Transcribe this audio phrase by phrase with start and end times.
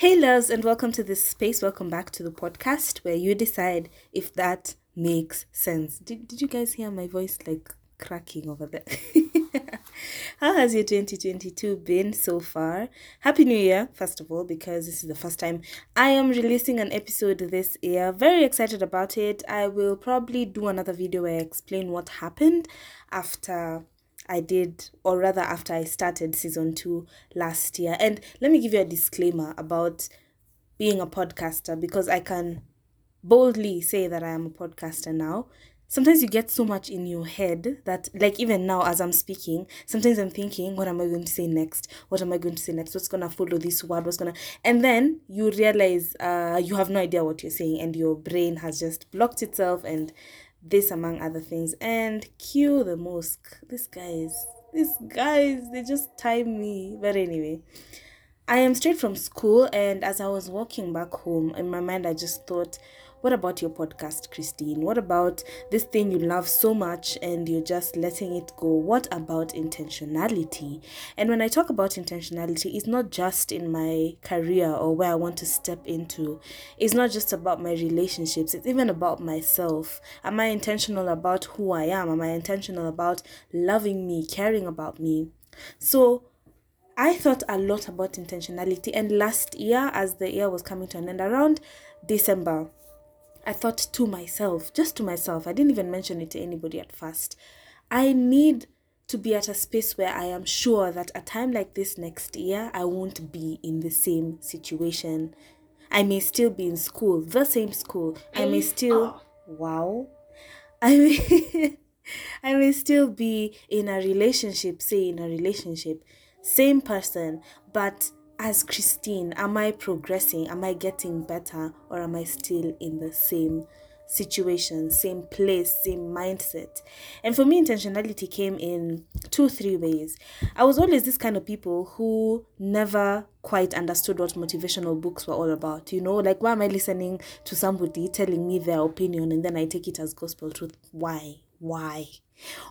[0.00, 1.60] Hey, loves, and welcome to this space.
[1.60, 5.98] Welcome back to the podcast where you decide if that makes sense.
[5.98, 8.82] Did, did you guys hear my voice like cracking over there?
[10.38, 12.88] How has your 2022 been so far?
[13.18, 15.60] Happy New Year, first of all, because this is the first time
[15.94, 18.10] I am releasing an episode this year.
[18.10, 19.42] Very excited about it.
[19.50, 22.68] I will probably do another video where I explain what happened
[23.12, 23.84] after
[24.28, 27.96] I did, or rather, after I started season two last year.
[27.98, 30.08] And let me give you a disclaimer about
[30.78, 32.62] being a podcaster because I can
[33.22, 35.46] boldly say that I am a podcaster now.
[35.88, 39.66] Sometimes you get so much in your head that, like, even now as I'm speaking,
[39.86, 41.90] sometimes I'm thinking, what am I going to say next?
[42.08, 42.94] What am I going to say next?
[42.94, 44.04] What's going to follow this word?
[44.04, 44.40] What's going to.
[44.64, 48.56] And then you realize uh, you have no idea what you're saying, and your brain
[48.56, 50.12] has just blocked itself and
[50.62, 51.74] this among other things.
[51.80, 53.58] And cue the mosque.
[53.68, 56.96] These guys these guys they just time me.
[57.00, 57.60] But anyway
[58.50, 62.06] i am straight from school and as i was walking back home in my mind
[62.06, 62.78] i just thought
[63.20, 64.80] what about your podcast, Christine?
[64.80, 68.68] What about this thing you love so much and you're just letting it go?
[68.68, 70.82] What about intentionality?
[71.18, 75.16] And when I talk about intentionality, it's not just in my career or where I
[75.16, 76.40] want to step into.
[76.78, 80.00] It's not just about my relationships, it's even about myself.
[80.24, 82.08] Am I intentional about who I am?
[82.08, 83.20] Am I intentional about
[83.52, 85.28] loving me, caring about me?
[85.78, 86.29] So,
[87.00, 90.98] I thought a lot about intentionality, and last year, as the year was coming to
[90.98, 91.58] an end, around
[92.04, 92.68] December,
[93.46, 96.92] I thought to myself, just to myself, I didn't even mention it to anybody at
[96.92, 97.36] first.
[97.90, 98.66] I need
[99.08, 102.36] to be at a space where I am sure that a time like this next
[102.36, 105.34] year, I won't be in the same situation.
[105.90, 108.18] I may still be in school, the same school.
[108.34, 108.62] I may mm.
[108.62, 109.22] still, oh.
[109.46, 110.06] wow.
[110.82, 111.78] I may,
[112.42, 116.04] I may still be in a relationship, say in a relationship,
[116.42, 120.48] same person, but as Christine, am I progressing?
[120.48, 121.74] Am I getting better?
[121.90, 123.66] Or am I still in the same
[124.06, 126.80] situation, same place, same mindset?
[127.22, 130.16] And for me, intentionality came in two, three ways.
[130.56, 135.34] I was always this kind of people who never quite understood what motivational books were
[135.34, 135.92] all about.
[135.92, 139.56] You know, like why am I listening to somebody telling me their opinion and then
[139.56, 140.76] I take it as gospel truth?
[140.92, 141.36] Why?
[141.58, 142.06] Why?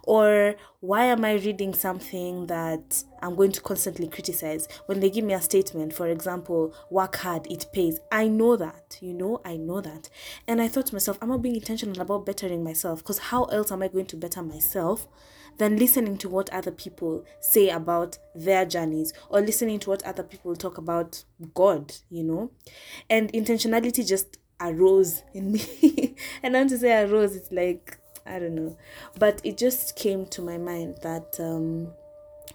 [0.04, 4.68] Or why am I reading something that I'm going to constantly criticize?
[4.88, 8.00] When they give me a statement, for example, work hard, it pays.
[8.12, 10.10] I know that, you know, I know that.
[10.48, 13.72] And I thought to myself, I'm not being intentional about bettering myself because how else
[13.72, 15.08] am I going to better myself
[15.60, 20.24] than listening to what other people say about their journeys or listening to what other
[20.24, 22.52] people talk about God, you know?
[23.10, 26.16] And intentionality just arose in me.
[26.44, 28.78] and I want to say arose, it's like I don't know.
[29.18, 31.92] But it just came to my mind that um,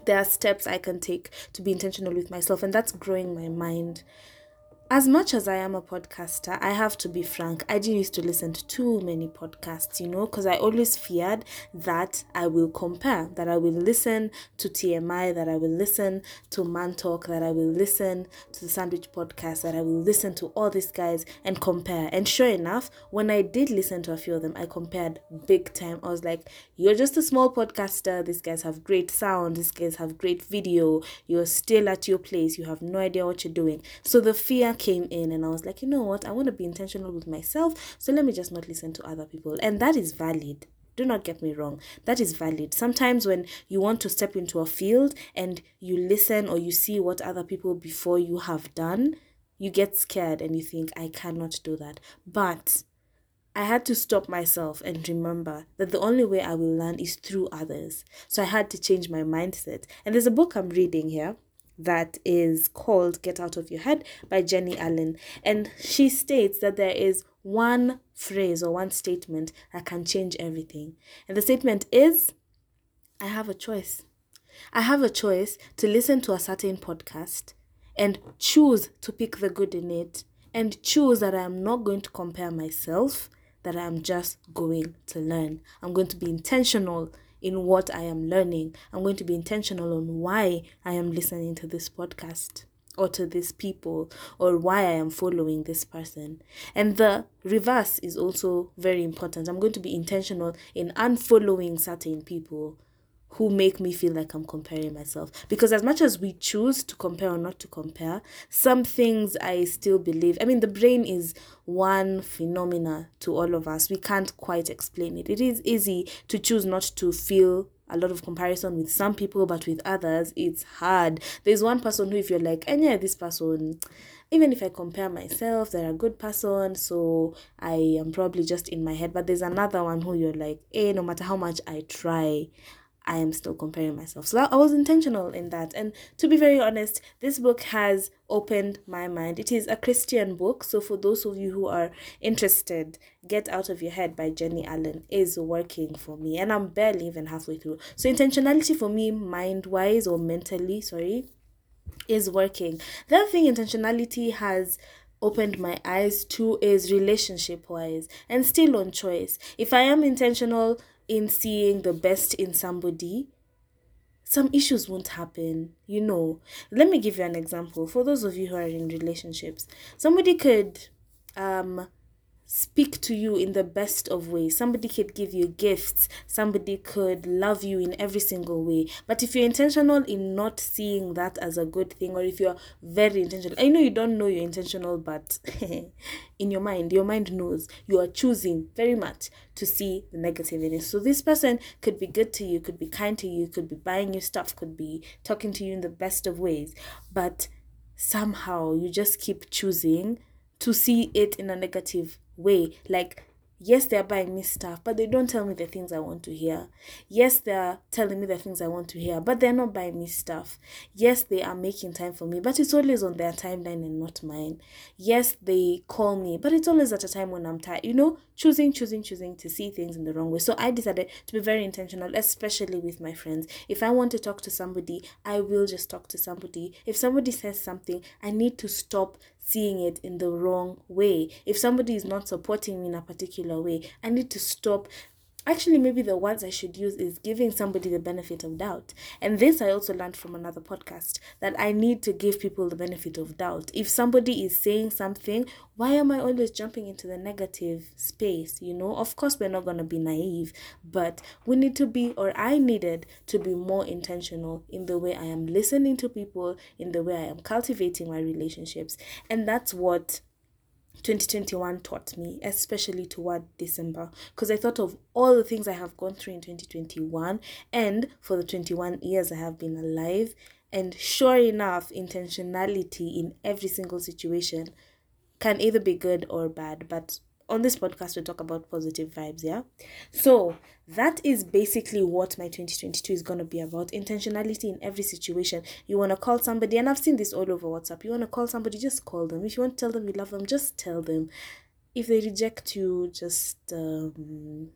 [0.04, 3.48] there are steps I can take to be intentional with myself, and that's growing my
[3.48, 4.04] mind
[4.94, 7.65] as much as I am a podcaster, I have to be frank.
[7.69, 11.44] I didn't used to listen to too many podcasts, you know, because I always feared
[11.75, 16.62] that I will compare, that I will listen to TMI, that I will listen to
[16.62, 20.47] Man Talk, that I will listen to the Sandwich Podcast, that I will listen to
[20.54, 22.09] all these guys and compare.
[22.12, 25.19] And sure enough, when I did listen to a few of them, I compared
[25.49, 25.99] big time.
[26.04, 28.25] I was like, you're just a small podcaster.
[28.25, 29.56] These guys have great sound.
[29.56, 31.03] These guys have great video.
[31.27, 32.59] You're still at your place.
[32.59, 33.83] You have no idea what you're doing.
[34.04, 36.27] So the fear came in and I was like, you know what?
[36.27, 37.97] I want to be intentional with myself.
[37.99, 39.56] So let me just not listen to other people.
[39.62, 40.67] And that is valid.
[40.95, 41.81] Do not get me wrong.
[42.05, 42.75] That is valid.
[42.75, 47.00] Sometimes when you want to step into a field and you listen or you see
[47.00, 49.17] what other people before you have done,
[49.59, 51.99] you get scared and you think, I cannot do that.
[52.27, 52.84] But
[53.56, 57.16] I had to stop myself and remember that the only way I will learn is
[57.16, 58.05] through others.
[58.28, 59.84] So I had to change my mindset.
[60.05, 61.37] And there's a book I'm reading here
[61.78, 65.16] that is called Get Out of Your Head by Jennie Allen.
[65.42, 70.94] And she states that there is one phrase or one statement that can change everything.
[71.28, 72.32] And the statement is
[73.20, 74.02] I have a choice.
[74.72, 77.54] I have a choice to listen to a certain podcast
[77.96, 82.00] and choose to pick the good in it and choose that I am not going
[82.03, 83.28] to compare myself,
[83.65, 85.60] that I am just going to learn.
[85.82, 87.12] I'm going to be intentional
[87.44, 88.74] in what I am learning.
[88.92, 92.64] I'm going to be intentional on why I am listening to this podcast
[92.96, 96.41] or to these people or why I am following this person.
[96.74, 99.48] And the reverse is also very important.
[99.48, 102.78] I'm going to be intentional in unfollowing certain people
[103.34, 105.31] who make me feel like I'm comparing myself.
[105.48, 109.65] Because as much as we choose to compare or not to compare, some things I
[109.65, 110.39] still believe.
[110.41, 111.34] I mean, the brain is
[111.65, 113.91] one phenomena to all of us.
[113.91, 115.28] We can't quite explain it.
[115.28, 119.47] It is easy to choose not to feel a lot of comparison with some people,
[119.47, 121.21] but with others, it's hard.
[121.42, 123.80] There's one person who, if you're like, and yeah, this person,
[124.30, 128.84] even if I compare myself, they're a good person, so I am probably just in
[128.84, 129.13] my head.
[129.13, 132.47] But there's another one who you're like, hey, no matter how much I try,
[133.06, 134.27] I am still comparing myself.
[134.27, 135.74] So I was intentional in that.
[135.74, 139.39] And to be very honest, this book has opened my mind.
[139.39, 140.65] It is a Christian book.
[140.65, 141.91] So for those of you who are
[142.21, 146.39] interested, Get Out of Your Head by Jennie Allen is working for me.
[146.39, 147.78] And I'm barely even halfway through.
[147.95, 151.27] So intentionality for me, mind wise or mentally, sorry,
[152.09, 152.80] is working.
[153.09, 154.78] The other thing intentionality has
[155.21, 159.39] opened my eyes to is relationship wise and still on choice.
[159.56, 163.28] If I am intentional in seeing the best in somebody,
[164.24, 165.74] some issues won't happen.
[165.86, 166.41] You know,
[166.71, 167.86] let me give you an example.
[167.86, 169.66] For those of you who are in relationships,
[169.97, 170.89] somebody could
[171.36, 171.89] um
[172.46, 174.56] speak to you in the best of ways.
[174.56, 176.08] Somebody could give you gifts.
[176.26, 178.86] Somebody could love you in every single way.
[179.06, 182.56] But if you're intentional in not seeing that as a good thing, or if you're
[182.82, 185.38] very intentional, I know you don't know you're intentional, but
[186.38, 190.62] in your mind, your mind knows you are choosing very much to see the negative
[190.62, 190.82] in it.
[190.82, 193.76] So this person could be good to you, could be kind to you, could be
[193.76, 196.74] buying you stuff, could be talking to you in the best of ways.
[197.12, 197.48] But
[197.96, 200.18] somehow you just keep choosing
[200.58, 202.78] to see it in a negative way.
[202.89, 203.25] Like,
[203.59, 206.34] yes, they're buying me stuff, but they don't tell me the things I want to
[206.34, 206.69] hear.
[207.09, 210.07] Yes, they're telling me the things I want to hear, but they're not buying me
[210.07, 210.59] stuff.
[210.95, 214.22] Yes, they are making time for me, but it's always on their timeline and not
[214.22, 214.60] mine.
[214.97, 217.84] Yes, they call me, but it's always at a time when I'm tired.
[217.84, 220.41] You know, choosing, choosing, choosing to see things in the wrong way.
[220.41, 223.47] So I decided to be very intentional, especially with my friends.
[223.69, 226.75] If I want to talk to somebody, I will just talk to somebody.
[226.84, 231.30] If somebody says something, I need to stop seeing it in the wrong way.
[231.46, 234.88] If somebody is not supporting me in a particular way, I need to stop
[235.46, 238.94] actually maybe the ones i should use is giving somebody the benefit of doubt.
[239.20, 242.76] And this i also learned from another podcast that i need to give people the
[242.76, 243.70] benefit of doubt.
[243.74, 245.46] If somebody is saying something
[245.76, 248.96] why am i always jumping into the negative space you know?
[248.96, 250.52] Of course we're not going to be naive
[250.84, 255.14] but we need to be or i needed to be more intentional in the way
[255.14, 258.96] i am listening to people in the way i am cultivating my relationships.
[259.30, 260.20] And that's what
[261.02, 265.96] 2021 taught me, especially toward December, because I thought of all the things I have
[265.96, 267.40] gone through in 2021
[267.73, 270.35] and for the 21 years I have been alive.
[270.73, 274.68] And sure enough, intentionality in every single situation
[275.38, 279.44] can either be good or bad, but on this podcast we talk about positive vibes
[279.44, 279.62] yeah?
[280.12, 280.56] So
[280.88, 283.90] that is basically what my 2022 is going to be about.
[283.92, 285.62] Intentionality in every situation.
[285.87, 288.04] You want to call somebody and i've seen this all over whatsapp.
[288.04, 289.44] You want to call somebody just call them.
[289.44, 291.28] If you want to tell them you love them just tell them.
[291.94, 294.70] If they reject you just um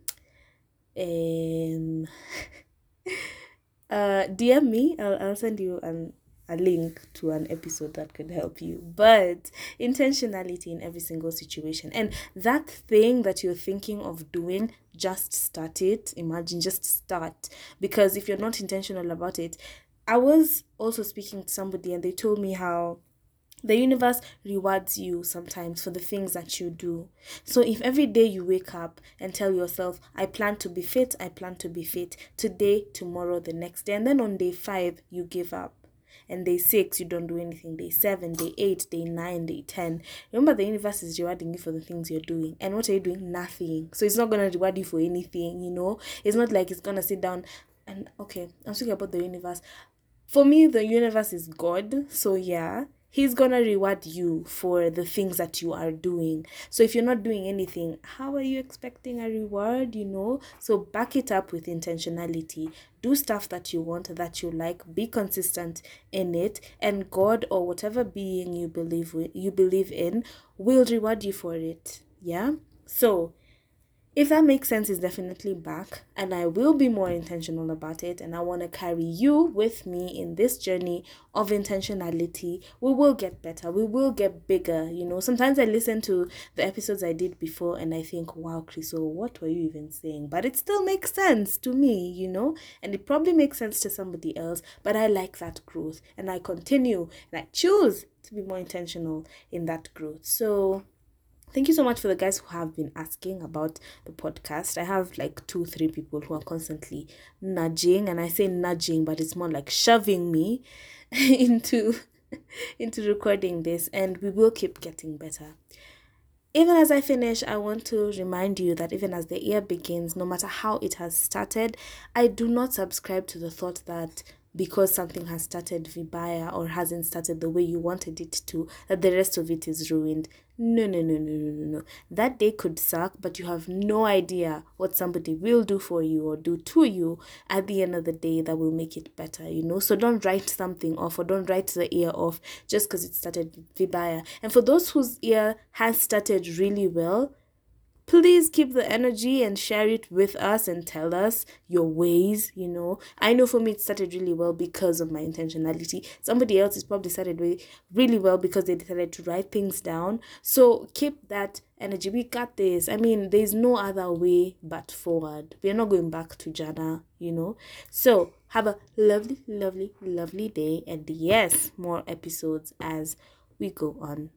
[0.96, 2.06] um
[3.90, 4.96] uh dm me.
[4.98, 6.12] I'll, I'll send you an
[6.48, 8.82] a link to an episode that could help you.
[8.96, 11.92] But intentionality in every single situation.
[11.92, 16.14] And that thing that you're thinking of doing, just start it.
[16.16, 17.48] Imagine, just start.
[17.80, 19.56] Because if you're not intentional about it,
[20.06, 22.98] I was also speaking to somebody and they told me how
[23.62, 27.08] the universe rewards you sometimes for the things that you do.
[27.44, 31.16] So, if every day you wake up and tell yourself, I plan to be fit,
[31.18, 35.02] I plan to be fit today, tomorrow, the next day, and then on day five,
[35.10, 35.77] you give up
[36.28, 37.76] and day six you don't do anything.
[37.76, 40.02] Day seven day eight day nine day ten.
[40.32, 42.56] Remember the universe is rewarding you for the things you're doing.
[42.60, 43.30] And what are you doing?
[43.32, 43.90] Nothing.
[43.92, 45.98] So it's not to reward you for anything you know?
[46.24, 47.44] It's not like it's to sit down
[47.86, 49.62] and okay i'm speaking about the universe.
[50.26, 52.10] For me the universe is god.
[52.10, 56.46] So yeah he's gonna reward you for the things that you are doing.
[56.70, 60.40] So if you're not doing anything how are you expecting a reward you know?
[60.58, 62.72] So back it up with intentionality.
[63.02, 67.66] Do stuff that you want that you like be consistent in it and god or
[67.66, 70.24] whatever being you believe you believe in
[70.56, 72.52] will reward you for it yeah?
[72.86, 73.32] So
[74.18, 78.20] if that makes sense, is definitely back, and I will be more intentional about it.
[78.20, 81.04] And I want to carry you with me in this journey
[81.36, 82.64] of intentionality.
[82.80, 84.90] We will get better, we will get bigger.
[84.90, 88.64] You know, sometimes I listen to the episodes I did before and I think, wow,
[88.66, 90.26] Chriso, oh, what were you even saying?
[90.26, 93.88] But it still makes sense to me, you know, and it probably makes sense to
[93.88, 94.62] somebody else.
[94.82, 99.28] But I like that growth, and I continue and I choose to be more intentional
[99.52, 100.24] in that growth.
[100.26, 100.82] So,
[101.52, 104.76] Thank you so much for the guys who have been asking about the podcast.
[104.76, 107.08] I have like two, three people who are constantly
[107.40, 110.62] nudging, and I say nudging, but it's more like shoving me
[111.10, 111.94] into
[112.78, 115.54] into recording this, and we will keep getting better.
[116.52, 120.16] Even as I finish, I want to remind you that even as the year begins,
[120.16, 121.76] no matter how it has started,
[122.14, 124.22] I do not subscribe to the thought that
[124.58, 129.00] because something has started vibaya or hasn't started the way you wanted it to that
[129.00, 130.28] the rest of it is ruined.
[130.60, 131.82] No no no no no no no.
[132.10, 136.28] That day could suck but you have no idea what somebody will do for you
[136.28, 139.48] or do to you at the end of the day that will make it better
[139.48, 139.78] you know?
[139.78, 143.56] So don't write something off or don't write the year off just because it started
[143.76, 147.32] vibaya and for those whose year has started really well
[148.08, 152.66] please keep the energy and share it with us and tell us your ways you
[152.66, 152.98] know.
[153.18, 156.06] I know for me it started really well because of my intentionality.
[156.22, 157.62] Somebody else has probably started really,
[157.92, 160.20] really well because they decided to write things down.
[160.40, 162.08] So keep that energy.
[162.08, 162.88] We got this.
[162.88, 165.56] I mean there's no other way but forward.
[165.62, 167.58] We're not going back to jana you know.
[167.90, 170.82] So have a lovely lovely lovely day.
[170.86, 173.16] And yes more episodes as
[173.58, 174.26] we go on